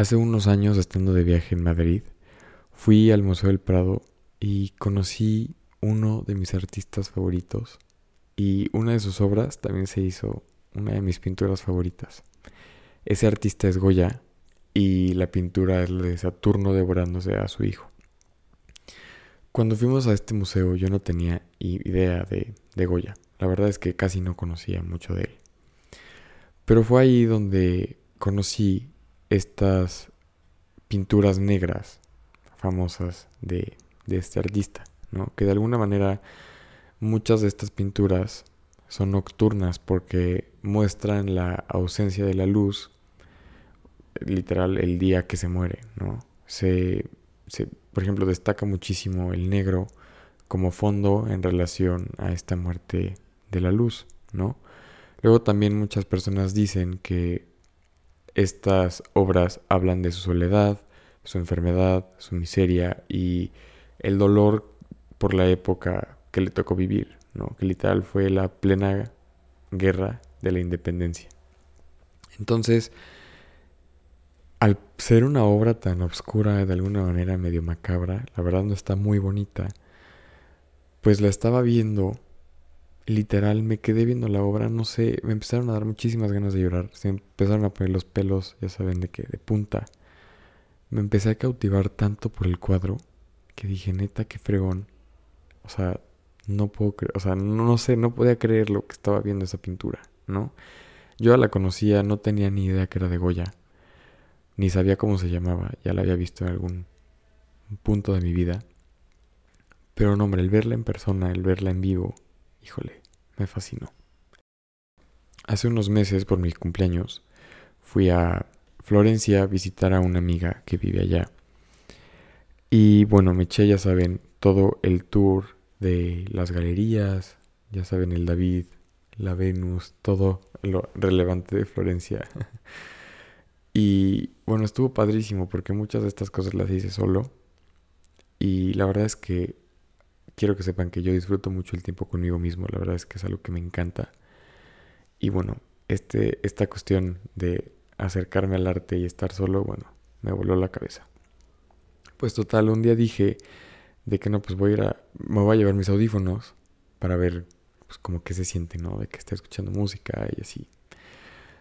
Hace 0.00 0.16
unos 0.16 0.46
años, 0.46 0.78
estando 0.78 1.12
de 1.12 1.24
viaje 1.24 1.54
en 1.54 1.62
Madrid, 1.62 2.04
fui 2.72 3.10
al 3.10 3.22
Museo 3.22 3.48
del 3.48 3.60
Prado 3.60 4.00
y 4.40 4.70
conocí 4.78 5.56
uno 5.82 6.24
de 6.26 6.34
mis 6.36 6.54
artistas 6.54 7.10
favoritos 7.10 7.78
y 8.34 8.70
una 8.72 8.92
de 8.92 9.00
sus 9.00 9.20
obras 9.20 9.60
también 9.60 9.86
se 9.86 10.00
hizo 10.00 10.42
una 10.74 10.92
de 10.92 11.02
mis 11.02 11.20
pinturas 11.20 11.60
favoritas. 11.60 12.22
Ese 13.04 13.26
artista 13.26 13.68
es 13.68 13.76
Goya 13.76 14.22
y 14.72 15.12
la 15.12 15.30
pintura 15.30 15.82
es 15.82 15.90
la 15.90 16.04
de 16.04 16.16
Saturno 16.16 16.72
devorándose 16.72 17.34
a 17.34 17.46
su 17.48 17.64
hijo. 17.64 17.90
Cuando 19.52 19.76
fuimos 19.76 20.06
a 20.06 20.14
este 20.14 20.32
museo 20.32 20.76
yo 20.76 20.88
no 20.88 21.00
tenía 21.00 21.42
idea 21.58 22.22
de, 22.22 22.86
Goya. 22.86 23.12
La 23.38 23.48
verdad 23.48 23.68
es 23.68 23.78
que 23.78 23.96
casi 23.96 24.22
no 24.22 24.34
conocía 24.34 24.82
mucho 24.82 25.12
de 25.12 25.24
él. 25.24 25.38
Pero 26.64 26.84
fue 26.84 27.02
ahí 27.02 27.26
donde 27.26 27.98
conocí 28.18 28.88
estas 29.30 30.10
pinturas 30.88 31.38
negras 31.38 32.00
famosas 32.56 33.28
de, 33.40 33.76
de 34.06 34.16
este 34.18 34.38
artista, 34.38 34.84
¿no? 35.12 35.32
Que 35.36 35.44
de 35.46 35.52
alguna 35.52 35.78
manera 35.78 36.20
muchas 36.98 37.40
de 37.40 37.48
estas 37.48 37.70
pinturas 37.70 38.44
son 38.88 39.12
nocturnas 39.12 39.78
porque 39.78 40.50
muestran 40.62 41.34
la 41.34 41.64
ausencia 41.68 42.26
de 42.26 42.34
la 42.34 42.46
luz, 42.46 42.90
literal 44.20 44.78
el 44.78 44.98
día 44.98 45.26
que 45.26 45.36
se 45.36 45.48
muere, 45.48 45.80
¿no? 45.96 46.18
Se, 46.46 47.06
se, 47.46 47.68
por 47.92 48.02
ejemplo, 48.02 48.26
destaca 48.26 48.66
muchísimo 48.66 49.32
el 49.32 49.48
negro 49.48 49.86
como 50.48 50.72
fondo 50.72 51.28
en 51.28 51.42
relación 51.44 52.08
a 52.18 52.32
esta 52.32 52.56
muerte 52.56 53.14
de 53.52 53.60
la 53.60 53.70
luz, 53.70 54.06
¿no? 54.32 54.56
Luego 55.22 55.42
también 55.42 55.78
muchas 55.78 56.04
personas 56.04 56.54
dicen 56.54 56.98
que 57.02 57.49
estas 58.34 59.02
obras 59.12 59.60
hablan 59.68 60.02
de 60.02 60.12
su 60.12 60.20
soledad, 60.20 60.80
su 61.24 61.38
enfermedad, 61.38 62.06
su 62.18 62.34
miseria 62.34 63.02
y 63.08 63.52
el 63.98 64.18
dolor 64.18 64.72
por 65.18 65.34
la 65.34 65.46
época 65.46 66.18
que 66.30 66.40
le 66.40 66.50
tocó 66.50 66.74
vivir, 66.74 67.18
¿no? 67.34 67.56
que 67.58 67.66
literal 67.66 68.02
fue 68.02 68.30
la 68.30 68.48
plena 68.48 69.12
guerra 69.70 70.20
de 70.42 70.52
la 70.52 70.60
independencia. 70.60 71.28
Entonces, 72.38 72.92
al 74.60 74.78
ser 74.98 75.24
una 75.24 75.44
obra 75.44 75.80
tan 75.80 76.02
oscura, 76.02 76.64
de 76.64 76.72
alguna 76.72 77.02
manera 77.02 77.36
medio 77.36 77.62
macabra, 77.62 78.24
la 78.36 78.42
verdad 78.42 78.62
no 78.62 78.74
está 78.74 78.96
muy 78.96 79.18
bonita, 79.18 79.68
pues 81.00 81.20
la 81.20 81.28
estaba 81.28 81.62
viendo 81.62 82.18
literal 83.06 83.62
me 83.62 83.78
quedé 83.78 84.04
viendo 84.04 84.28
la 84.28 84.42
obra, 84.42 84.68
no 84.68 84.84
sé, 84.84 85.20
me 85.22 85.32
empezaron 85.32 85.70
a 85.70 85.74
dar 85.74 85.84
muchísimas 85.84 86.32
ganas 86.32 86.54
de 86.54 86.60
llorar, 86.60 86.90
se 86.92 87.08
empezaron 87.08 87.64
a 87.64 87.70
poner 87.70 87.92
los 87.92 88.04
pelos, 88.04 88.56
ya 88.60 88.68
saben 88.68 89.00
de 89.00 89.08
qué, 89.08 89.24
de 89.24 89.38
punta. 89.38 89.86
Me 90.90 91.00
empecé 91.00 91.30
a 91.30 91.34
cautivar 91.36 91.88
tanto 91.88 92.30
por 92.30 92.46
el 92.46 92.58
cuadro 92.58 92.98
que 93.54 93.68
dije, 93.68 93.92
neta, 93.92 94.24
qué 94.24 94.38
fregón. 94.38 94.86
O 95.62 95.68
sea, 95.68 96.00
no 96.46 96.68
puedo 96.68 96.92
creer, 96.92 97.12
o 97.16 97.20
sea, 97.20 97.34
no, 97.34 97.64
no 97.64 97.78
sé, 97.78 97.96
no 97.96 98.14
podía 98.14 98.38
creer 98.38 98.70
lo 98.70 98.86
que 98.86 98.92
estaba 98.92 99.20
viendo 99.20 99.44
esa 99.44 99.58
pintura, 99.58 100.00
¿no? 100.26 100.52
Yo 101.18 101.36
la 101.36 101.48
conocía, 101.48 102.02
no 102.02 102.18
tenía 102.18 102.50
ni 102.50 102.66
idea 102.66 102.86
que 102.86 102.98
era 102.98 103.08
de 103.08 103.18
Goya, 103.18 103.54
ni 104.56 104.70
sabía 104.70 104.96
cómo 104.96 105.18
se 105.18 105.30
llamaba, 105.30 105.72
ya 105.84 105.92
la 105.92 106.02
había 106.02 106.16
visto 106.16 106.44
en 106.44 106.50
algún 106.50 106.86
punto 107.82 108.14
de 108.14 108.20
mi 108.20 108.32
vida. 108.32 108.64
Pero 109.94 110.16
no, 110.16 110.24
hombre, 110.24 110.40
el 110.40 110.50
verla 110.50 110.74
en 110.74 110.84
persona, 110.84 111.30
el 111.30 111.42
verla 111.42 111.70
en 111.70 111.80
vivo, 111.80 112.14
híjole, 112.62 113.02
me 113.36 113.46
fascinó. 113.46 113.92
Hace 115.46 115.68
unos 115.68 115.88
meses, 115.88 116.24
por 116.24 116.38
mi 116.38 116.52
cumpleaños, 116.52 117.22
fui 117.80 118.08
a 118.10 118.46
Florencia 118.82 119.42
a 119.42 119.46
visitar 119.46 119.92
a 119.92 120.00
una 120.00 120.18
amiga 120.18 120.62
que 120.64 120.76
vive 120.76 121.00
allá. 121.00 121.30
Y 122.70 123.04
bueno, 123.06 123.34
me 123.34 123.44
eché, 123.44 123.66
ya 123.66 123.78
saben, 123.78 124.20
todo 124.38 124.78
el 124.82 125.04
tour 125.04 125.56
de 125.80 126.24
las 126.30 126.52
galerías, 126.52 127.36
ya 127.72 127.84
saben, 127.84 128.12
el 128.12 128.26
David, 128.26 128.66
la 129.16 129.34
Venus, 129.34 129.94
todo 130.02 130.40
lo 130.62 130.88
relevante 130.94 131.56
de 131.56 131.64
Florencia. 131.66 132.28
y 133.74 134.30
bueno, 134.46 134.64
estuvo 134.64 134.94
padrísimo 134.94 135.48
porque 135.48 135.72
muchas 135.72 136.02
de 136.02 136.08
estas 136.08 136.30
cosas 136.30 136.54
las 136.54 136.70
hice 136.70 136.90
solo. 136.90 137.30
Y 138.38 138.74
la 138.74 138.86
verdad 138.86 139.04
es 139.04 139.16
que 139.16 139.56
quiero 140.40 140.56
que 140.56 140.62
sepan 140.62 140.88
que 140.88 141.02
yo 141.02 141.12
disfruto 141.12 141.50
mucho 141.50 141.76
el 141.76 141.82
tiempo 141.82 142.08
conmigo 142.08 142.38
mismo, 142.38 142.66
la 142.72 142.78
verdad 142.78 142.96
es 142.96 143.04
que 143.04 143.18
es 143.18 143.24
algo 143.24 143.42
que 143.42 143.52
me 143.52 143.58
encanta. 143.58 144.10
Y 145.18 145.28
bueno, 145.28 145.58
este, 145.86 146.38
esta 146.42 146.66
cuestión 146.66 147.18
de 147.34 147.72
acercarme 147.98 148.56
al 148.56 148.66
arte 148.66 148.96
y 148.96 149.04
estar 149.04 149.32
solo, 149.32 149.64
bueno, 149.64 149.92
me 150.22 150.32
voló 150.32 150.56
la 150.56 150.70
cabeza. 150.70 151.06
Pues 152.16 152.32
total, 152.32 152.70
un 152.70 152.80
día 152.80 152.94
dije 152.94 153.36
de 154.06 154.18
que 154.18 154.30
no, 154.30 154.40
pues 154.40 154.56
voy 154.56 154.70
a 154.70 154.74
ir 154.74 154.82
a, 154.82 154.96
me 155.18 155.42
voy 155.42 155.56
a 155.56 155.58
llevar 155.58 155.74
mis 155.74 155.90
audífonos 155.90 156.54
para 156.98 157.16
ver 157.16 157.44
pues 157.86 157.98
como 157.98 158.22
que 158.22 158.32
se 158.32 158.46
siente, 158.46 158.78
¿no? 158.78 158.96
De 158.96 159.08
que 159.08 159.18
esté 159.18 159.34
escuchando 159.34 159.70
música 159.70 160.26
y 160.34 160.40
así. 160.40 160.68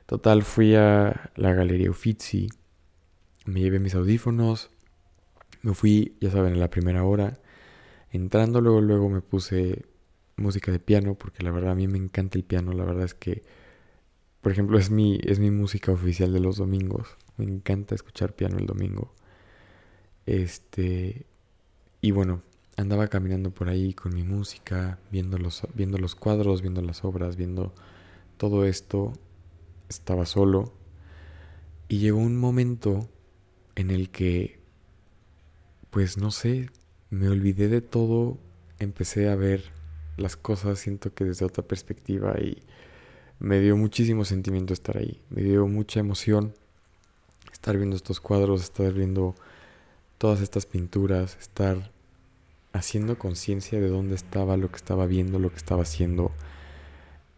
Total, 0.06 0.41
fui 0.44 0.75
a 0.75 1.31
la 1.35 1.53
galería 1.53 1.91
Uffizi, 1.91 2.47
me 3.44 3.59
llevé 3.59 3.79
mis 3.79 3.96
audífonos, 3.96 4.69
me 5.63 5.73
fui, 5.73 6.16
ya 6.22 6.31
saben, 6.31 6.53
en 6.53 6.61
la 6.61 6.69
primera 6.69 7.03
hora 7.03 7.41
Entrando 8.12 8.62
luego, 8.62 8.81
luego 8.81 9.09
me 9.09 9.22
puse 9.22 9.86
música 10.36 10.72
de 10.72 10.80
piano, 10.80 11.16
porque 11.16 11.44
la 11.44 11.52
verdad 11.52 11.72
a 11.72 11.75
mí 11.75 11.88
me 11.88 11.97
encanta 11.97 12.38
el 12.38 12.44
piano, 12.44 12.74
la 12.74 12.86
verdad 12.86 13.06
es 13.06 13.14
que, 13.14 13.44
por 14.42 14.52
ejemplo, 14.52 14.80
es 14.80 14.90
mi, 14.90 15.20
es 15.24 15.40
mi 15.40 15.52
música 15.52 15.92
oficial 15.92 16.34
de 16.34 16.40
los 16.40 16.58
domingos, 16.58 17.18
me 17.38 17.46
encanta 17.46 17.96
escuchar 17.96 18.34
piano 18.34 18.58
el 18.58 18.66
domingo. 18.66 19.14
Este, 20.25 21.25
y 22.02 22.12
bueno, 22.12 22.42
andaba 22.78 23.08
caminando 23.08 23.52
por 23.52 23.70
ahí 23.70 23.94
con 23.94 24.16
mi 24.16 24.24
música, 24.24 25.00
viendo 25.12 25.38
los, 25.38 25.64
viendo 25.74 25.97
los 25.97 26.16
cuadros, 26.16 26.62
viendo 26.62 26.81
las 26.81 27.03
obras, 27.03 27.36
viendo 27.36 27.74
todo 28.38 28.66
esto, 28.66 29.14
estaba 29.90 30.26
solo, 30.26 30.74
y 31.88 32.00
llegó 32.00 32.20
un 32.20 32.38
momento 32.38 33.09
en 33.76 33.91
el 33.91 34.09
que, 34.09 34.59
pues 35.90 36.18
no 36.18 36.31
sé, 36.31 36.70
me 37.09 37.30
olvidé 37.30 37.68
de 37.68 37.81
todo, 37.81 38.38
empecé 38.80 39.30
a 39.30 39.36
ver 39.36 39.64
las 40.18 40.36
cosas, 40.36 40.80
siento 40.80 41.14
que 41.14 41.25
desde 41.25 41.46
otra 41.46 41.64
perspectiva 41.64 42.36
y 42.40 42.62
me 43.40 43.59
dio 43.59 43.78
muchísimo 43.78 44.25
sentimiento 44.25 44.74
estar 44.74 44.97
ahí, 44.97 45.22
me 45.30 45.42
dio 45.42 45.68
mucha 45.68 46.00
emoción 46.00 46.53
estar 47.59 47.75
viendo 47.75 47.97
estos 47.97 48.22
cuadros, 48.22 48.64
estar 48.64 48.94
viendo 48.94 49.36
todas 50.18 50.40
estas 50.40 50.66
pinturas, 50.66 51.38
estar 51.42 51.92
haciendo 52.72 53.20
conciencia 53.20 53.80
de 53.81 53.90
dónde 53.90 54.16
estaba, 54.16 54.56
lo 54.56 54.70
que 54.70 54.78
estaba 54.78 55.06
viendo, 55.06 55.40
lo 55.40 55.50
que 55.50 55.58
estaba 55.58 55.84
haciendo. 55.84 56.31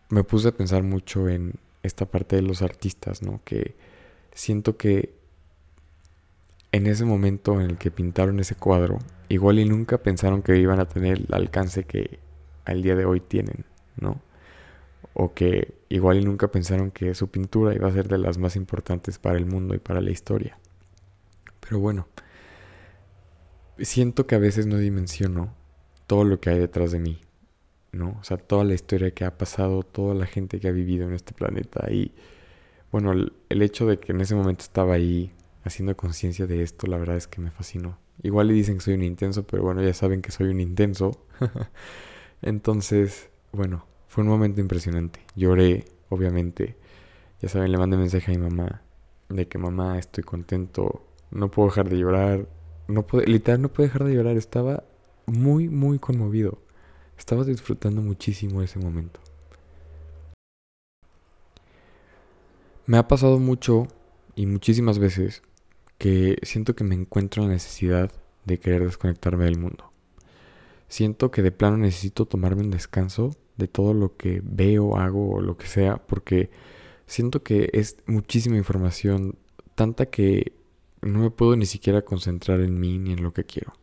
Me 0.09 0.23
puse 0.23 0.49
a 0.49 0.51
pensar 0.51 0.83
mucho 0.83 1.27
en 1.27 1.55
esta 1.81 2.05
parte 2.05 2.35
de 2.35 2.43
los 2.43 2.61
artistas, 2.61 3.23
¿no? 3.23 3.41
Que 3.45 3.75
siento 4.33 4.77
que 4.77 5.13
en 6.71 6.87
ese 6.87 7.05
momento 7.05 7.59
en 7.59 7.71
el 7.71 7.77
que 7.77 7.91
pintaron 7.91 8.39
ese 8.39 8.55
cuadro, 8.55 8.99
igual 9.29 9.59
y 9.59 9.65
nunca 9.65 9.97
pensaron 9.97 10.41
que 10.41 10.57
iban 10.57 10.79
a 10.79 10.87
tener 10.87 11.17
el 11.17 11.27
alcance 11.31 11.83
que 11.83 12.19
al 12.65 12.81
día 12.81 12.95
de 12.95 13.05
hoy 13.05 13.19
tienen, 13.19 13.65
¿no? 13.97 14.21
O 15.13 15.33
que 15.33 15.73
igual 15.89 16.19
y 16.19 16.25
nunca 16.25 16.49
pensaron 16.49 16.91
que 16.91 17.13
su 17.15 17.29
pintura 17.29 17.75
iba 17.75 17.87
a 17.87 17.91
ser 17.91 18.07
de 18.07 18.17
las 18.17 18.37
más 18.37 18.55
importantes 18.55 19.19
para 19.19 19.37
el 19.37 19.45
mundo 19.45 19.75
y 19.75 19.79
para 19.79 20.01
la 20.01 20.11
historia. 20.11 20.57
Pero 21.59 21.79
bueno, 21.79 22.07
siento 23.79 24.27
que 24.27 24.35
a 24.35 24.39
veces 24.39 24.67
no 24.67 24.77
dimensiono 24.77 25.53
todo 26.07 26.23
lo 26.23 26.39
que 26.39 26.49
hay 26.49 26.59
detrás 26.59 26.91
de 26.91 26.99
mí, 26.99 27.21
¿no? 27.91 28.17
O 28.19 28.23
sea, 28.23 28.37
toda 28.37 28.63
la 28.63 28.73
historia 28.73 29.11
que 29.11 29.25
ha 29.25 29.37
pasado, 29.37 29.83
toda 29.83 30.13
la 30.13 30.25
gente 30.25 30.59
que 30.59 30.67
ha 30.67 30.71
vivido 30.71 31.07
en 31.07 31.13
este 31.13 31.33
planeta 31.33 31.91
y 31.91 32.13
bueno, 32.91 33.13
el, 33.13 33.61
hecho 33.61 33.85
de 33.85 33.99
que 33.99 34.11
en 34.11 34.19
ese 34.19 34.35
momento 34.35 34.63
estaba 34.63 34.95
ahí 34.95 35.31
haciendo 35.63 35.95
conciencia 35.95 36.47
de 36.47 36.63
esto, 36.63 36.87
la 36.87 36.97
verdad 36.97 37.17
es 37.17 37.27
que 37.27 37.41
me 37.41 37.51
fascinó. 37.51 37.97
Igual 38.23 38.47
le 38.47 38.53
dicen 38.53 38.75
que 38.75 38.81
soy 38.81 38.93
un 38.95 39.03
intenso, 39.03 39.45
pero 39.45 39.63
bueno, 39.63 39.81
ya 39.81 39.93
saben 39.93 40.21
que 40.21 40.31
soy 40.31 40.49
un 40.49 40.59
intenso. 40.59 41.25
Entonces, 42.41 43.29
bueno, 43.51 43.85
fue 44.07 44.23
un 44.23 44.29
momento 44.29 44.61
impresionante. 44.61 45.21
Lloré, 45.35 45.85
obviamente. 46.09 46.75
Ya 47.41 47.49
saben, 47.49 47.71
le 47.71 47.77
mandé 47.77 47.97
mensaje 47.97 48.31
a 48.31 48.35
mi 48.35 48.41
mamá 48.41 48.81
de 49.35 49.47
que 49.47 49.57
mamá, 49.57 49.97
estoy 49.97 50.23
contento, 50.23 51.03
no 51.31 51.49
puedo 51.49 51.69
dejar 51.69 51.89
de 51.89 51.97
llorar. 51.97 52.47
No 52.87 53.05
puedo, 53.07 53.25
literal, 53.25 53.61
no 53.61 53.69
puedo 53.69 53.87
dejar 53.87 54.03
de 54.05 54.13
llorar. 54.13 54.37
Estaba 54.37 54.83
muy, 55.25 55.69
muy 55.69 55.99
conmovido. 55.99 56.59
Estaba 57.17 57.43
disfrutando 57.43 58.01
muchísimo 58.01 58.61
ese 58.61 58.79
momento. 58.79 59.19
Me 62.85 62.97
ha 62.97 63.07
pasado 63.07 63.39
mucho 63.39 63.87
y 64.35 64.45
muchísimas 64.47 64.99
veces 64.99 65.43
que 66.01 66.39
siento 66.41 66.73
que 66.73 66.83
me 66.83 66.95
encuentro 66.95 67.43
en 67.43 67.49
la 67.49 67.53
necesidad 67.53 68.11
de 68.45 68.57
querer 68.57 68.83
desconectarme 68.83 69.45
del 69.45 69.59
mundo. 69.59 69.91
Siento 70.87 71.29
que 71.29 71.43
de 71.43 71.51
plano 71.51 71.77
necesito 71.77 72.25
tomarme 72.25 72.63
un 72.63 72.71
descanso 72.71 73.35
de 73.57 73.67
todo 73.67 73.93
lo 73.93 74.17
que 74.17 74.41
veo, 74.43 74.97
hago 74.97 75.35
o 75.35 75.41
lo 75.41 75.57
que 75.57 75.67
sea, 75.67 75.97
porque 75.97 76.49
siento 77.05 77.43
que 77.43 77.69
es 77.73 77.97
muchísima 78.07 78.57
información, 78.57 79.35
tanta 79.75 80.07
que 80.07 80.53
no 81.03 81.19
me 81.19 81.29
puedo 81.29 81.55
ni 81.55 81.67
siquiera 81.67 82.01
concentrar 82.01 82.61
en 82.61 82.79
mí 82.79 82.97
ni 82.97 83.13
en 83.13 83.21
lo 83.21 83.31
que 83.31 83.43
quiero. 83.43 83.73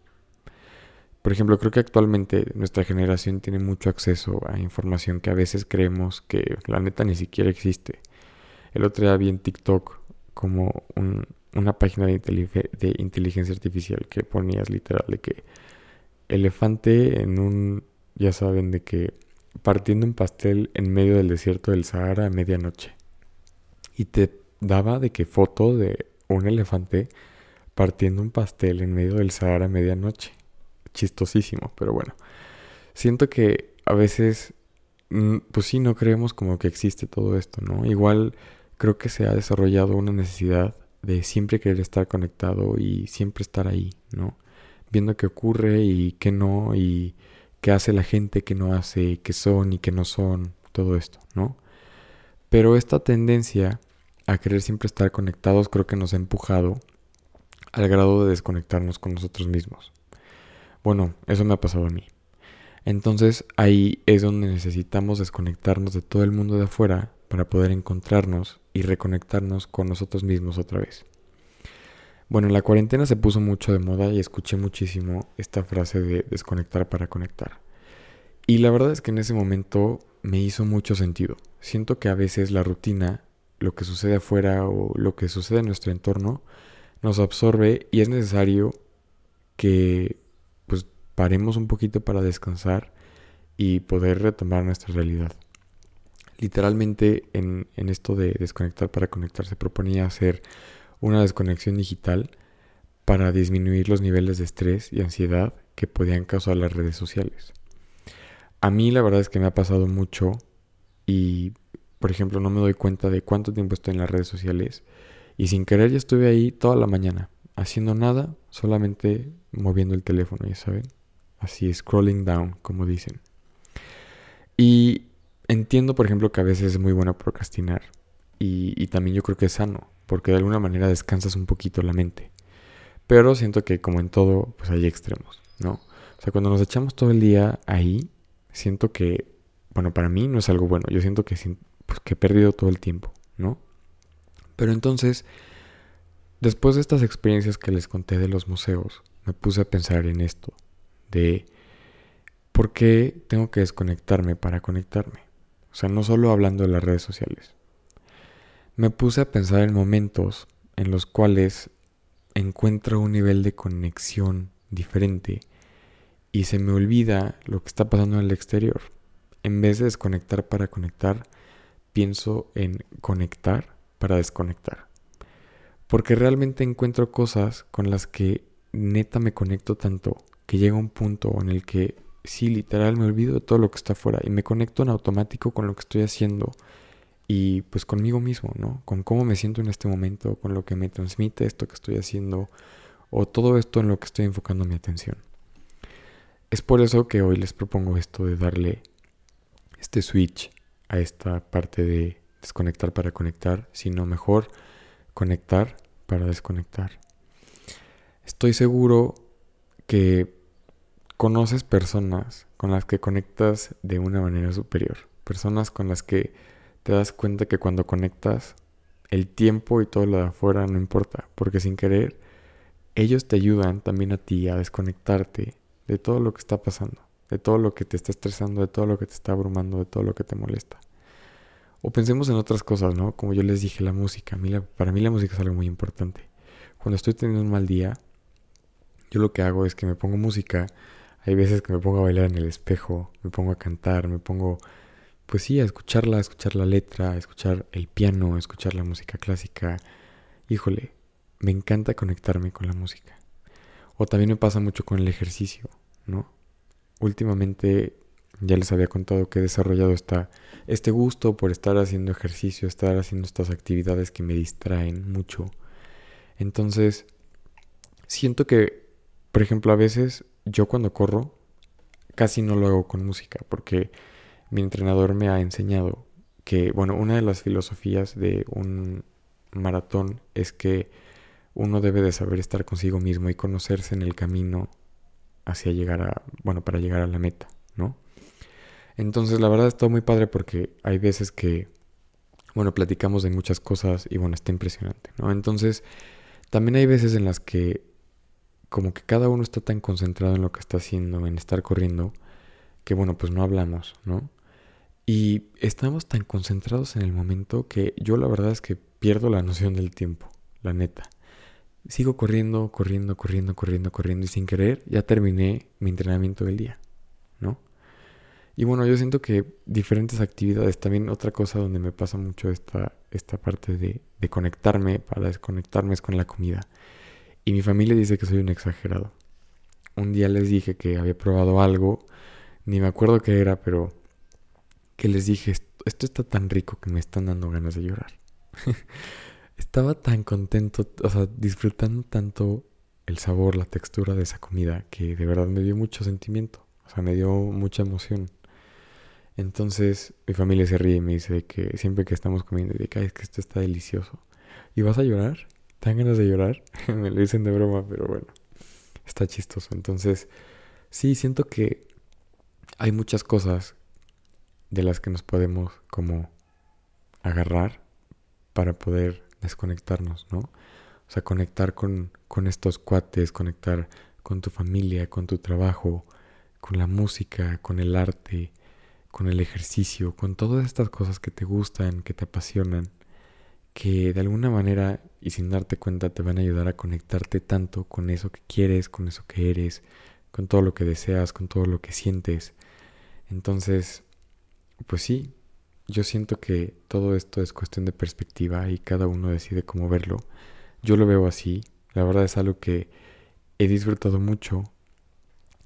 Por 1.23 1.31
ejemplo, 1.31 1.57
creo 1.57 1.71
que 1.71 1.79
actualmente 1.79 2.47
nuestra 2.57 2.83
generación 2.83 3.39
tiene 3.41 3.61
mucho 3.61 3.91
acceso 3.91 4.41
a 4.49 4.59
información 4.59 5.21
que 5.21 5.31
a 5.31 5.35
veces 5.35 5.65
creemos 5.65 6.21
que 6.23 6.57
la 6.67 6.81
neta 6.81 7.05
ni 7.05 7.15
siquiera 7.15 7.49
existe. 7.49 8.01
El 8.75 8.83
otro 8.83 9.05
día 9.05 9.17
vi 9.17 9.29
en 9.29 9.39
TikTok 9.39 10.01
como 10.35 10.83
una 11.55 11.79
página 11.79 12.07
de, 12.07 12.95
inteligencia 12.99 13.55
artificial 13.55 14.07
que 14.09 14.23
ponías 14.23 14.71
literal 14.71 15.05
de 15.09 15.19
que 15.19 15.45
elefante 16.29 17.23
en 17.23 17.39
un, 17.39 17.85
ya 18.15 18.33
saben, 18.33 18.71
de 18.71 18.83
que 18.83 19.15
partiendo 19.63 20.07
un 20.07 20.15
pastel 20.15 20.71
en 20.75 20.93
medio 20.93 21.17
del 21.17 21.29
desierto 21.29 21.71
del 21.71 21.85
Sahara 21.85 22.27
a 22.27 22.31
medianoche. 22.31 22.95
Y 23.97 24.07
te 24.07 24.41
daba 24.61 24.99
de 24.99 25.11
que 25.11 25.25
foto 25.25 25.77
de 25.77 26.07
un 26.29 26.47
elefante 26.47 27.09
partiendo 27.75 28.23
un 28.23 28.31
pastel 28.31 28.83
en 28.83 28.93
medio 28.93 29.15
del 29.15 29.31
Sahara 29.31 29.67
a 29.67 29.69
medianoche. 29.69 30.33
Chistosísimo, 30.93 31.73
pero 31.77 31.93
bueno. 31.93 32.15
Siento 32.95 33.29
que 33.31 33.75
a 33.85 33.95
veces, 33.95 34.55
mm, 35.11 35.39
pues 35.53 35.67
sí, 35.67 35.81
no 35.81 35.95
creemos 35.95 36.35
como 36.35 36.59
que 36.59 36.69
existe 36.69 37.07
todo 37.07 37.39
esto, 37.39 37.61
¿no? 37.63 37.87
Igual 37.87 38.35
creo 38.77 38.99
que 38.99 39.09
se 39.09 39.27
ha 39.27 39.35
desarrollado 39.35 39.97
una 39.97 40.13
necesidad 40.13 40.77
de 41.03 41.23
siempre 41.23 41.61
querer 41.61 41.81
estar 41.81 42.09
conectado 42.09 42.77
y 42.79 43.07
siempre 43.07 43.43
estar 43.43 43.69
ahí, 43.69 43.91
¿no? 44.13 44.37
Viendo 44.91 45.17
qué 45.17 45.27
ocurre 45.27 45.83
y 45.83 46.13
qué 46.13 46.33
no, 46.33 46.75
y 46.75 47.15
qué 47.61 47.73
hace 47.73 47.93
la 47.93 48.03
gente, 48.03 48.43
qué 48.43 48.55
no 48.55 48.75
hace, 48.75 49.21
qué 49.21 49.33
son 49.33 49.73
y 49.73 49.79
qué 49.79 49.93
no 49.93 50.05
son, 50.05 50.55
todo 50.73 50.97
esto, 50.97 51.19
¿no? 51.35 51.57
Pero 52.49 52.77
esta 52.77 53.01
tendencia 53.01 53.81
a 54.27 54.39
querer 54.39 54.63
siempre 54.63 54.87
estar 54.87 55.11
conectados 55.11 55.69
creo 55.69 55.87
que 55.87 55.97
nos 55.97 56.13
ha 56.13 56.17
empujado 56.17 56.81
al 57.73 57.89
grado 57.89 58.25
de 58.25 58.31
desconectarnos 58.31 58.99
con 58.99 59.15
nosotros 59.15 59.49
mismos. 59.49 59.93
Bueno, 60.83 61.15
eso 61.27 61.45
me 61.45 61.55
ha 61.55 61.61
pasado 61.61 61.87
a 61.87 61.91
mí. 61.91 62.05
Entonces 62.85 63.45
ahí 63.57 64.03
es 64.07 64.23
donde 64.23 64.49
necesitamos 64.49 65.19
desconectarnos 65.19 65.93
de 65.93 66.03
todo 66.03 66.25
el 66.25 66.33
mundo 66.33 66.57
de 66.57 66.65
afuera 66.65 67.13
para 67.29 67.49
poder 67.49 67.71
encontrarnos 67.71 68.61
y 68.73 68.83
reconectarnos 68.83 69.67
con 69.67 69.87
nosotros 69.87 70.25
mismos 70.25 70.59
otra 70.59 70.81
vez. 70.81 71.05
Bueno, 72.29 72.49
en 72.49 72.55
la 72.55 72.63
cuarentena 72.63 73.07
se 73.07 73.17
puso 73.17 73.41
mucho 73.41 73.73
de 73.73 73.79
moda 73.79 74.13
y 74.13 74.19
escuché 74.19 74.57
muchísimo 74.57 75.33
esta 75.39 75.65
frase 75.65 76.01
de 76.01 76.27
desconectar 76.29 76.89
para 76.89 77.07
conectar. 77.07 77.61
Y 78.47 78.59
la 78.59 78.71
verdad 78.71 78.93
es 78.93 79.01
que 79.01 79.11
en 79.11 79.19
ese 79.19 79.35
momento 79.35 80.01
me 80.23 80.39
hizo 80.39 80.65
mucho 80.65 80.95
sentido. 80.95 81.37
Siento 81.61 81.99
que 81.99 82.09
a 82.09 82.15
veces 82.15 82.51
la 82.51 82.63
rutina, 82.63 83.23
lo 83.61 83.75
que 83.75 83.85
sucede 83.85 84.17
afuera 84.17 84.67
o 84.69 84.93
lo 84.97 85.17
que 85.17 85.29
sucede 85.29 85.61
en 85.61 85.67
nuestro 85.67 85.91
entorno, 85.91 86.43
nos 87.03 87.19
absorbe 87.19 87.87
y 87.91 88.01
es 88.01 88.09
necesario 88.09 88.73
que 89.57 90.17
pues 90.67 90.87
paremos 91.15 91.57
un 91.57 91.67
poquito 91.67 92.01
para 92.01 92.21
descansar 92.21 92.93
y 93.57 93.81
poder 93.81 94.23
retomar 94.23 94.65
nuestra 94.65 94.95
realidad. 94.95 95.33
Literalmente 96.39 97.25
en, 97.33 97.69
en 97.77 97.89
esto 97.89 98.15
de 98.15 98.33
desconectar 98.39 98.91
para 98.91 99.09
conectar 99.09 99.45
se 99.45 99.57
proponía 99.57 100.07
hacer 100.07 100.43
una 101.01 101.21
desconexión 101.21 101.77
digital 101.77 102.31
para 103.05 103.33
disminuir 103.33 103.89
los 103.89 104.01
niveles 104.01 104.39
de 104.39 104.45
estrés 104.45 104.93
y 104.93 105.01
ansiedad 105.01 105.55
que 105.75 105.87
podían 105.87 106.25
causar 106.25 106.57
las 106.57 106.73
redes 106.73 106.97
sociales. 106.97 107.53
A 108.61 108.71
mí 108.71 108.91
la 108.91 109.03
verdad 109.03 109.21
es 109.21 109.29
que 109.29 109.39
me 109.39 109.47
ha 109.47 109.55
pasado 109.55 109.87
mucho 109.87 110.33
y, 111.07 111.53
por 111.99 112.11
ejemplo, 112.11 112.41
no 112.41 112.51
me 112.51 112.61
doy 112.61 112.75
cuenta 112.75 113.09
de 113.09 113.23
cuánto 113.23 113.53
tiempo 113.53 113.75
estoy 113.75 113.95
en 113.95 114.01
las 114.01 114.11
redes 114.11 114.29
sociales 114.29 114.83
y 115.37 115.47
sin 115.47 115.65
querer 115.65 115.91
ya 115.91 115.97
estuve 115.97 116.27
ahí 116.27 116.53
toda 116.53 116.77
la 116.77 116.87
mañana, 116.87 117.31
haciendo 117.55 117.95
nada, 117.95 118.37
solamente 118.51 119.33
moviendo 119.53 119.95
el 119.95 120.03
teléfono, 120.03 120.47
ya 120.47 120.57
saben. 120.57 120.83
Así, 121.39 121.73
scrolling 121.73 122.25
down, 122.25 122.57
como 122.61 122.85
dicen. 122.85 123.21
Y 124.57 125.03
entiendo, 125.49 125.95
por 125.95 126.07
ejemplo, 126.07 126.31
que 126.31 126.41
a 126.41 126.45
veces 126.45 126.75
es 126.75 126.79
muy 126.79 126.93
bueno 126.93 127.17
procrastinar. 127.19 127.83
Y, 128.39 128.87
también 128.87 129.17
yo 129.17 129.23
creo 129.23 129.37
que 129.37 129.47
es 129.47 129.53
sano, 129.53 129.91
porque 130.07 130.31
de 130.31 130.37
alguna 130.37 130.61
manera 130.61 130.87
descansas 130.87 131.35
un 131.35 131.47
poquito 131.47 131.83
la 131.83 131.93
mente. 131.93 132.31
Pero 133.09 133.35
siento 133.35 133.65
que 133.65 133.81
como 133.81 133.99
en 133.99 134.11
todo, 134.11 134.55
pues 134.59 134.71
hay 134.71 134.87
extremos, 134.87 135.43
¿no? 135.59 135.73
O 135.73 136.23
sea, 136.23 136.31
cuando 136.31 136.51
nos 136.51 136.61
echamos 136.61 136.95
todo 136.95 137.11
el 137.11 137.19
día 137.19 137.59
ahí, 137.67 138.11
siento 138.53 138.93
que, 138.93 139.27
bueno, 139.75 139.93
para 139.93 140.09
mí 140.09 140.29
no 140.29 140.39
es 140.39 140.49
algo 140.49 140.69
bueno. 140.69 140.85
Yo 140.89 141.01
siento 141.01 141.25
que, 141.25 141.35
pues, 141.87 142.01
que 142.01 142.15
he 142.15 142.17
perdido 142.17 142.53
todo 142.53 142.71
el 142.71 142.79
tiempo, 142.79 143.13
¿no? 143.37 143.59
Pero 144.55 144.73
entonces, 144.73 145.25
después 146.41 146.77
de 146.77 146.81
estas 146.81 147.03
experiencias 147.03 147.59
que 147.59 147.73
les 147.73 147.89
conté 147.89 148.19
de 148.19 148.29
los 148.29 148.47
museos, 148.47 149.03
me 149.25 149.33
puse 149.33 149.63
a 149.63 149.65
pensar 149.65 150.07
en 150.07 150.21
esto, 150.21 150.53
de 151.11 151.47
por 152.53 152.73
qué 152.73 153.21
tengo 153.29 153.51
que 153.51 153.61
desconectarme 153.61 154.37
para 154.37 154.61
conectarme. 154.61 155.28
Sea, 155.79 155.89
no 155.89 156.03
solo 156.03 156.33
hablando 156.33 156.65
de 156.65 156.71
las 156.71 156.83
redes 156.83 157.03
sociales. 157.03 157.55
Me 158.75 158.91
puse 158.91 159.21
a 159.21 159.31
pensar 159.31 159.61
en 159.61 159.73
momentos 159.73 160.49
en 160.75 160.91
los 160.91 161.07
cuales 161.07 161.71
encuentro 162.35 162.99
un 162.99 163.13
nivel 163.13 163.45
de 163.45 163.55
conexión 163.55 164.51
diferente 164.71 165.39
y 166.33 166.45
se 166.45 166.59
me 166.59 166.73
olvida 166.73 167.39
lo 167.45 167.63
que 167.63 167.69
está 167.69 167.89
pasando 167.89 168.19
en 168.19 168.25
el 168.25 168.33
exterior. 168.33 168.81
En 169.45 169.61
vez 169.61 169.79
de 169.79 169.85
desconectar 169.85 170.49
para 170.49 170.67
conectar, 170.67 171.29
pienso 171.93 172.51
en 172.57 172.79
conectar 173.01 173.77
para 174.01 174.17
desconectar. 174.17 174.89
Porque 175.87 176.17
realmente 176.17 176.65
encuentro 176.65 177.13
cosas 177.13 177.67
con 177.71 177.89
las 177.89 178.09
que 178.09 178.43
neta 178.73 179.21
me 179.21 179.33
conecto 179.33 179.77
tanto 179.77 180.17
que 180.45 180.59
llega 180.59 180.75
un 180.75 180.89
punto 180.89 181.39
en 181.41 181.51
el 181.51 181.65
que 181.65 181.95
sí, 182.31 182.49
literal, 182.49 182.97
me 182.97 183.05
olvido 183.05 183.35
de 183.35 183.41
todo 183.41 183.59
lo 183.59 183.71
que 183.71 183.77
está 183.77 183.93
afuera 183.93 184.21
y 184.23 184.31
me 184.31 184.43
conecto 184.43 184.83
en 184.83 184.89
automático 184.91 185.53
con 185.53 185.67
lo 185.67 185.75
que 185.75 185.81
estoy 185.81 186.03
haciendo 186.03 186.53
y 187.27 187.63
pues 187.63 187.85
conmigo 187.85 188.21
mismo, 188.21 188.53
¿no? 188.57 188.83
Con 188.85 189.03
cómo 189.03 189.25
me 189.25 189.37
siento 189.37 189.61
en 189.61 189.69
este 189.69 189.89
momento, 189.89 190.37
con 190.37 190.55
lo 190.55 190.65
que 190.65 190.77
me 190.77 190.89
transmite 190.89 191.45
esto 191.45 191.69
que 191.69 191.75
estoy 191.75 191.97
haciendo 191.97 192.49
o 193.11 193.27
todo 193.27 193.59
esto 193.59 193.81
en 193.81 193.89
lo 193.89 193.99
que 193.99 194.07
estoy 194.07 194.25
enfocando 194.25 194.65
mi 194.65 194.75
atención. 194.75 195.17
Es 196.51 196.63
por 196.63 196.81
eso 196.81 197.09
que 197.09 197.21
hoy 197.21 197.37
les 197.37 197.53
propongo 197.53 197.99
esto 197.99 198.25
de 198.25 198.37
darle 198.37 198.83
este 199.79 200.01
switch 200.01 200.51
a 200.89 200.99
esta 200.99 201.41
parte 201.41 201.85
de 201.85 202.21
desconectar 202.41 202.93
para 202.93 203.13
conectar, 203.13 203.69
sino 203.73 204.07
mejor 204.07 204.49
conectar 205.13 205.77
para 206.07 206.25
desconectar. 206.25 206.99
Estoy 208.25 208.55
seguro 208.55 209.15
que 209.87 210.38
conoces 211.19 211.65
personas 211.65 212.47
con 212.57 212.71
las 212.71 212.85
que 212.85 213.01
conectas 213.01 213.75
de 213.83 213.99
una 213.99 214.21
manera 214.21 214.53
superior, 214.53 215.09
personas 215.25 215.73
con 215.73 215.89
las 215.89 216.05
que 216.05 216.33
te 216.85 216.93
das 216.93 217.13
cuenta 217.13 217.47
que 217.47 217.59
cuando 217.59 217.87
conectas 217.87 218.55
el 219.11 219.27
tiempo 219.27 219.83
y 219.83 219.87
todo 219.87 220.07
lo 220.07 220.19
de 220.19 220.29
afuera 220.29 220.65
no 220.69 220.79
importa, 220.79 221.29
porque 221.35 221.59
sin 221.59 221.75
querer 221.75 222.21
ellos 222.95 223.27
te 223.27 223.35
ayudan 223.35 223.81
también 223.81 224.13
a 224.13 224.17
ti 224.17 224.49
a 224.49 224.55
desconectarte 224.55 225.55
de 225.89 225.99
todo 225.99 226.21
lo 226.21 226.33
que 226.33 226.39
está 226.39 226.63
pasando, 226.63 227.01
de 227.29 227.39
todo 227.41 227.59
lo 227.59 227.75
que 227.75 227.85
te 227.85 227.97
está 227.97 228.13
estresando, 228.13 228.61
de 228.61 228.69
todo 228.69 228.87
lo 228.87 228.97
que 228.97 229.07
te 229.07 229.15
está 229.15 229.33
abrumando, 229.33 229.79
de 229.79 229.87
todo 229.87 230.05
lo 230.05 230.15
que 230.15 230.23
te 230.23 230.37
molesta. 230.37 230.79
O 231.83 231.91
pensemos 231.91 232.29
en 232.29 232.37
otras 232.37 232.63
cosas, 232.63 232.95
¿no? 232.95 233.11
Como 233.17 233.35
yo 233.35 233.43
les 233.43 233.61
dije, 233.61 233.83
la 233.83 233.93
música. 233.93 234.39
para 234.77 234.93
mí 234.93 235.01
la 235.01 235.11
música 235.11 235.35
es 235.35 235.41
algo 235.41 235.55
muy 235.55 235.67
importante. 235.67 236.29
Cuando 236.79 236.95
estoy 236.95 237.15
teniendo 237.15 237.43
un 237.43 237.51
mal 237.51 237.67
día, 237.67 237.95
yo 239.11 239.21
lo 239.21 239.33
que 239.33 239.43
hago 239.43 239.67
es 239.67 239.75
que 239.75 239.85
me 239.85 239.97
pongo 239.97 240.17
música. 240.17 240.67
Hay 241.29 241.35
veces 241.35 241.61
que 241.61 241.75
me 241.75 241.79
pongo 241.79 241.99
a 241.99 242.03
bailar 242.05 242.31
en 242.31 242.39
el 242.39 242.47
espejo, 242.47 243.13
me 243.23 243.29
pongo 243.29 243.53
a 243.53 243.59
cantar, 243.59 244.09
me 244.09 244.19
pongo, 244.19 244.57
pues 245.27 245.43
sí, 245.43 245.61
a 245.61 245.65
escucharla, 245.67 246.17
a 246.17 246.21
escuchar 246.21 246.57
la 246.57 246.65
letra, 246.65 247.11
a 247.11 247.19
escuchar 247.19 247.67
el 247.71 247.87
piano, 247.87 248.35
a 248.35 248.39
escuchar 248.39 248.73
la 248.73 248.83
música 248.83 249.19
clásica. 249.19 249.77
Híjole, 250.49 250.93
me 251.41 251.51
encanta 251.51 251.93
conectarme 251.93 252.51
con 252.51 252.67
la 252.67 252.73
música. 252.73 253.19
O 253.99 254.07
también 254.07 254.31
me 254.31 254.37
pasa 254.37 254.59
mucho 254.59 254.87
con 254.87 255.01
el 255.01 255.07
ejercicio, 255.07 255.69
¿no? 256.07 256.33
Últimamente 256.99 257.95
ya 258.41 258.57
les 258.57 258.73
había 258.73 258.87
contado 258.87 259.29
que 259.29 259.41
he 259.41 259.43
desarrollado 259.43 259.93
esta, 259.93 260.31
este 260.67 260.91
gusto 260.91 261.37
por 261.37 261.51
estar 261.51 261.77
haciendo 261.77 262.11
ejercicio, 262.11 262.67
estar 262.67 262.97
haciendo 262.97 263.27
estas 263.27 263.51
actividades 263.51 264.11
que 264.11 264.23
me 264.23 264.33
distraen 264.33 265.13
mucho. 265.13 265.51
Entonces, 266.39 267.05
siento 268.07 268.47
que, 268.47 268.88
por 269.33 269.43
ejemplo, 269.43 269.73
a 269.73 269.77
veces 269.77 270.25
yo 270.45 270.67
cuando 270.67 270.93
corro 270.93 271.35
casi 272.15 272.43
no 272.43 272.57
lo 272.57 272.67
hago 272.67 272.89
con 272.89 273.05
música 273.07 273.41
porque 273.49 273.91
mi 274.51 274.63
entrenador 274.63 275.15
me 275.15 275.29
ha 275.29 275.41
enseñado 275.41 276.07
que, 276.45 276.73
bueno, 276.73 276.97
una 276.97 277.15
de 277.17 277.23
las 277.23 277.43
filosofías 277.43 278.19
de 278.19 278.45
un 278.49 279.05
maratón 279.53 280.21
es 280.35 280.53
que 280.53 280.91
uno 281.55 281.81
debe 281.81 282.01
de 282.01 282.13
saber 282.13 282.39
estar 282.39 282.65
consigo 282.65 283.01
mismo 283.01 283.29
y 283.29 283.35
conocerse 283.35 283.95
en 283.95 284.03
el 284.03 284.15
camino 284.15 284.71
hacia 285.45 285.73
llegar 285.73 286.03
a, 286.03 286.23
bueno, 286.45 286.65
para 286.65 286.79
llegar 286.79 287.01
a 287.01 287.07
la 287.07 287.19
meta, 287.19 287.49
¿no? 287.77 287.97
Entonces, 288.97 289.41
la 289.41 289.49
verdad 289.49 289.69
está 289.69 289.89
muy 289.89 290.01
padre 290.01 290.27
porque 290.27 290.71
hay 290.83 290.99
veces 290.99 291.33
que, 291.33 291.69
bueno, 292.55 292.75
platicamos 292.75 293.23
de 293.23 293.31
muchas 293.31 293.61
cosas 293.61 294.07
y 294.11 294.19
bueno, 294.19 294.35
está 294.35 294.53
impresionante, 294.53 295.11
¿no? 295.19 295.31
Entonces, 295.31 295.85
también 296.51 296.77
hay 296.77 296.87
veces 296.87 297.15
en 297.15 297.25
las 297.25 297.41
que 297.41 297.88
como 298.69 298.93
que 298.93 299.03
cada 299.03 299.29
uno 299.29 299.43
está 299.43 299.61
tan 299.61 299.81
concentrado 299.81 300.37
en 300.37 300.43
lo 300.43 300.53
que 300.53 300.61
está 300.61 300.77
haciendo, 300.77 301.27
en 301.27 301.39
estar 301.39 301.63
corriendo, 301.63 302.13
que 302.85 302.95
bueno, 302.95 303.17
pues 303.17 303.33
no 303.33 303.43
hablamos, 303.43 303.95
¿no? 304.05 304.31
Y 305.07 305.45
estamos 305.61 306.07
tan 306.07 306.25
concentrados 306.25 306.97
en 306.97 307.03
el 307.03 307.13
momento 307.13 307.67
que 307.67 307.95
yo 307.97 308.17
la 308.19 308.27
verdad 308.29 308.51
es 308.51 308.61
que 308.61 308.77
pierdo 308.77 309.31
la 309.31 309.43
noción 309.43 309.75
del 309.75 309.91
tiempo, 309.91 310.29
la 310.63 310.75
neta. 310.75 311.05
Sigo 311.89 312.17
corriendo, 312.19 312.71
corriendo, 312.71 313.17
corriendo, 313.17 313.55
corriendo, 313.55 313.91
corriendo 313.91 314.27
y 314.27 314.29
sin 314.29 314.45
querer 314.45 314.83
ya 314.87 315.03
terminé 315.03 315.69
mi 315.79 315.89
entrenamiento 315.91 316.45
del 316.45 316.59
día, 316.59 316.79
¿no? 317.41 317.59
Y 318.55 318.65
bueno, 318.65 318.85
yo 318.85 318.97
siento 318.97 319.23
que 319.23 319.45
diferentes 319.65 320.21
actividades, 320.21 320.79
también 320.79 321.09
otra 321.09 321.31
cosa 321.31 321.59
donde 321.59 321.79
me 321.79 321.93
pasa 321.93 322.19
mucho 322.19 322.51
esta, 322.51 322.93
esta 323.11 323.39
parte 323.39 323.79
de, 323.79 324.03
de 324.21 324.29
conectarme, 324.29 324.99
para 324.99 325.29
desconectarme 325.29 325.95
es 325.95 326.03
con 326.03 326.17
la 326.17 326.27
comida. 326.27 326.61
Y 327.49 327.53
mi 327.55 327.63
familia 327.63 327.95
dice 327.95 328.19
que 328.19 328.27
soy 328.27 328.41
un 328.41 328.51
exagerado. 328.51 329.11
Un 329.97 330.13
día 330.13 330.29
les 330.29 330.51
dije 330.51 330.77
que 330.77 330.99
había 330.99 331.17
probado 331.17 331.63
algo, 331.63 332.05
ni 332.67 332.79
me 332.79 332.87
acuerdo 332.87 333.21
qué 333.21 333.41
era, 333.41 333.63
pero 333.63 333.91
que 334.97 335.09
les 335.09 335.25
dije, 335.25 335.53
esto 335.87 336.05
está 336.05 336.25
tan 336.25 336.51
rico 336.51 336.79
que 336.79 336.91
me 336.91 337.01
están 337.01 337.25
dando 337.25 337.49
ganas 337.49 337.75
de 337.75 337.85
llorar. 337.85 338.13
Estaba 339.57 339.95
tan 339.95 340.25
contento, 340.25 340.87
o 341.03 341.09
sea, 341.09 341.27
disfrutando 341.39 342.03
tanto 342.03 342.67
el 343.07 343.17
sabor, 343.17 343.57
la 343.57 343.65
textura 343.65 344.15
de 344.15 344.25
esa 344.25 344.39
comida, 344.39 344.85
que 344.91 345.17
de 345.17 345.25
verdad 345.25 345.47
me 345.47 345.63
dio 345.63 345.75
mucho 345.75 346.05
sentimiento, 346.05 346.67
o 346.85 346.91
sea, 346.91 347.03
me 347.03 347.15
dio 347.15 347.31
mucha 347.31 347.83
emoción. 347.83 348.29
Entonces 349.39 350.13
mi 350.27 350.35
familia 350.35 350.67
se 350.67 350.77
ríe 350.77 350.97
y 350.97 351.01
me 351.01 351.15
dice 351.15 351.47
que 351.47 351.79
siempre 351.79 352.05
que 352.05 352.13
estamos 352.13 352.45
comiendo, 352.45 352.75
de 352.75 352.89
que, 352.89 353.03
es 353.03 353.15
que 353.15 353.23
esto 353.23 353.41
está 353.41 353.61
delicioso. 353.61 354.21
¿Y 354.75 354.83
vas 354.83 354.99
a 354.99 355.03
llorar? 355.03 355.49
¿Te 355.81 355.91
dan 355.91 355.99
ganas 355.99 356.19
de 356.19 356.27
llorar? 356.27 356.63
me 356.89 357.11
lo 357.11 357.21
dicen 357.21 357.45
de 357.45 357.51
broma, 357.51 357.87
pero 357.89 358.07
bueno, 358.07 358.27
está 359.07 359.27
chistoso. 359.27 359.69
Entonces, 359.73 360.29
sí, 360.91 361.15
siento 361.15 361.45
que 361.45 361.87
hay 362.79 362.93
muchas 362.93 363.25
cosas 363.25 363.75
de 364.71 364.83
las 364.83 365.01
que 365.01 365.11
nos 365.11 365.23
podemos 365.23 365.73
como 365.91 366.31
agarrar 367.23 367.81
para 368.53 368.79
poder 368.79 369.23
desconectarnos, 369.41 370.27
¿no? 370.31 370.39
O 370.39 371.11
sea, 371.11 371.23
conectar 371.23 371.75
con, 371.75 372.11
con 372.27 372.47
estos 372.47 372.79
cuates, 372.79 373.33
conectar 373.33 373.89
con 374.23 374.41
tu 374.41 374.51
familia, 374.51 375.09
con 375.09 375.27
tu 375.27 375.39
trabajo, 375.39 376.05
con 376.61 376.79
la 376.79 376.87
música, 376.87 377.59
con 377.59 377.79
el 377.79 377.97
arte, 377.97 378.53
con 379.11 379.29
el 379.29 379.41
ejercicio, 379.41 380.15
con 380.15 380.37
todas 380.37 380.67
estas 380.67 380.91
cosas 380.91 381.19
que 381.19 381.31
te 381.31 381.45
gustan, 381.45 382.03
que 382.03 382.15
te 382.15 382.25
apasionan, 382.25 382.91
que 383.73 384.13
de 384.13 384.21
alguna 384.21 384.51
manera 384.51 385.01
y 385.21 385.31
sin 385.31 385.51
darte 385.51 385.77
cuenta 385.77 386.11
te 386.11 386.23
van 386.23 386.39
a 386.39 386.43
ayudar 386.43 386.69
a 386.69 386.77
conectarte 386.77 387.41
tanto 387.41 387.85
con 387.85 388.11
eso 388.11 388.31
que 388.31 388.41
quieres, 388.47 388.89
con 388.89 389.09
eso 389.09 389.25
que 389.27 389.51
eres, 389.51 389.83
con 390.31 390.47
todo 390.47 390.63
lo 390.63 390.75
que 390.75 390.85
deseas, 390.85 391.33
con 391.33 391.49
todo 391.49 391.65
lo 391.67 391.81
que 391.81 391.93
sientes. 391.93 392.55
Entonces, 393.31 394.05
pues 394.87 395.03
sí, 395.03 395.33
yo 395.89 396.05
siento 396.05 396.39
que 396.41 396.75
todo 396.89 397.17
esto 397.17 397.43
es 397.43 397.53
cuestión 397.53 397.85
de 397.85 397.93
perspectiva 397.93 398.71
y 398.71 398.79
cada 398.79 399.07
uno 399.07 399.29
decide 399.31 399.63
cómo 399.65 399.89
verlo. 399.89 400.19
Yo 400.83 400.97
lo 400.97 401.07
veo 401.07 401.27
así, 401.27 401.63
la 401.95 402.05
verdad 402.05 402.25
es 402.25 402.37
algo 402.37 402.59
que 402.59 402.89
he 403.59 403.67
disfrutado 403.67 404.21
mucho, 404.21 404.65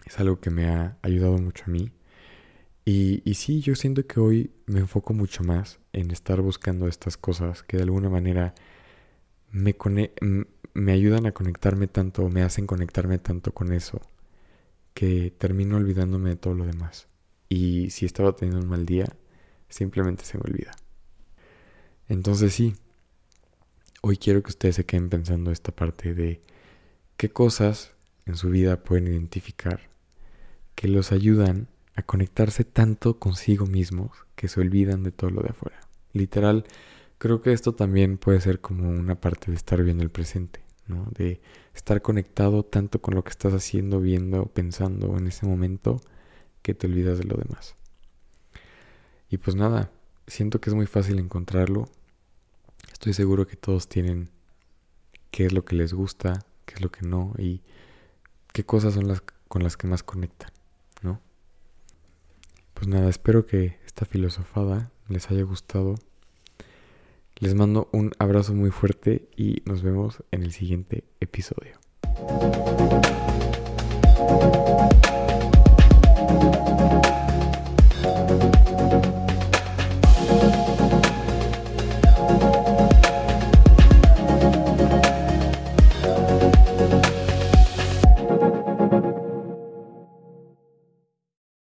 es 0.07 0.19
algo 0.19 0.41
que 0.41 0.51
me 0.51 0.67
ha 0.69 0.97
ayudado 1.03 1.39
mucho 1.39 1.65
a 1.67 1.71
mí. 1.71 1.93
Y, 2.85 3.23
y 3.29 3.35
sí, 3.35 3.61
yo 3.61 3.77
siento 3.77 4.07
que 4.07 4.19
hoy 4.19 4.51
me 4.67 4.81
enfoco 4.81 5.13
mucho 5.13 5.45
más 5.45 5.79
en 5.93 6.11
estar 6.11 6.41
buscando 6.41 6.89
estas 6.89 7.17
cosas 7.17 7.63
que 7.63 7.77
de 7.77 7.85
alguna 7.85 8.09
manera 8.09 8.55
me, 9.53 9.77
me 10.75 10.93
ayudan 10.93 11.27
a 11.27 11.33
conectarme 11.33 11.87
tanto, 11.87 12.29
me 12.29 12.43
hacen 12.43 12.67
conectarme 12.67 13.19
tanto 13.19 13.53
con 13.53 13.73
eso, 13.73 14.01
que 14.95 15.33
termino 15.37 15.77
olvidándome 15.77 16.31
de 16.31 16.37
todo 16.37 16.55
lo 16.55 16.67
demás. 16.67 17.09
Y 17.49 17.91
si 17.91 18.07
estaba 18.07 18.35
teniendo 18.35 18.63
un 18.63 18.71
mal 18.71 18.87
día, 18.87 19.07
simplemente 19.69 20.25
se 20.25 20.39
me 20.39 20.45
olvida. 20.45 20.73
Entonces 22.09 22.53
sí, 22.53 22.75
hoy 24.03 24.17
quiero 24.17 24.43
que 24.43 24.51
ustedes 24.51 24.77
se 24.77 24.85
queden 24.85 25.09
pensando 25.09 25.51
esta 25.51 25.73
parte 25.73 26.15
de 26.15 26.43
qué 27.17 27.31
cosas 27.31 27.93
en 28.27 28.37
su 28.37 28.51
vida 28.51 28.83
pueden 28.83 29.07
identificar 29.07 29.89
que 30.75 30.89
los 30.89 31.13
ayudan 31.13 31.69
a 31.95 32.03
conectarse 32.03 32.65
tanto 32.65 33.19
consigo 33.19 33.67
mismos 33.67 34.11
que 34.35 34.49
se 34.49 34.61
olvidan 34.61 35.03
de 35.03 35.13
todo 35.13 35.31
lo 35.31 35.43
de 35.43 35.51
afuera. 35.51 35.81
Literal, 36.13 36.65
creo 37.23 37.41
que 37.41 37.53
esto 37.53 37.73
también 37.73 38.19
puede 38.19 38.41
ser 38.41 38.61
como 38.61 38.91
una 38.91 39.21
parte 39.21 39.53
de 39.53 39.57
estar 39.57 39.81
viendo 39.85 40.03
el 40.03 40.11
presente, 40.11 40.65
¿no? 40.89 41.07
De 41.17 41.41
estar 41.73 42.03
conectado 42.03 42.65
tanto 42.65 43.01
con 43.01 43.15
lo 43.15 43.23
que 43.23 43.31
estás 43.31 43.53
haciendo, 43.53 44.01
viendo, 44.01 44.47
pensando 44.47 45.17
en 45.17 45.29
ese 45.29 45.47
momento 45.47 46.01
que 46.63 46.75
te 46.75 46.89
olvidas 46.89 47.19
de 47.19 47.25
lo 47.27 47.37
demás. 47.37 47.77
Y 49.31 49.37
pues 49.39 49.55
nada, 49.55 49.93
siento 50.27 50.61
que 50.61 50.71
es 50.71 50.75
muy 50.75 50.87
fácil 50.87 51.21
encontrarlo. 51.21 51.89
Estoy 52.93 53.13
seguro 53.13 53.47
que 53.47 53.55
todos 53.55 53.89
tienen 53.89 54.29
qué 55.31 55.47
es 55.47 55.53
lo 55.53 55.65
que 55.65 55.77
les 55.77 55.95
gusta, 55.95 56.45
qué 56.65 56.75
es 56.75 56.81
lo 56.81 56.91
que 56.91 57.07
no 57.07 57.35
y 57.39 57.63
qué 58.53 58.67
cosas 58.67 58.95
son 58.95 59.07
las 59.07 59.23
con 59.47 59.63
las 59.63 59.77
que 59.77 59.87
más 59.87 60.03
conectan, 60.03 60.51
¿no? 61.03 61.21
Pues 62.75 62.89
nada, 62.89 63.09
espero 63.09 63.47
que 63.47 63.79
esta 63.87 64.07
filosofada 64.07 64.91
les 65.07 65.31
haya 65.31 65.45
gustado. 65.45 65.95
Les 67.43 67.57
mando 67.57 67.89
un 67.91 68.13
abrazo 68.21 68.55
muy 68.55 68.71
fuerte 68.71 69.29
y 69.37 69.63
nos 69.65 69.83
vemos 69.83 70.23
en 70.31 70.45
el 70.45 70.53
siguiente 70.53 71.03
episodio. 71.19 71.73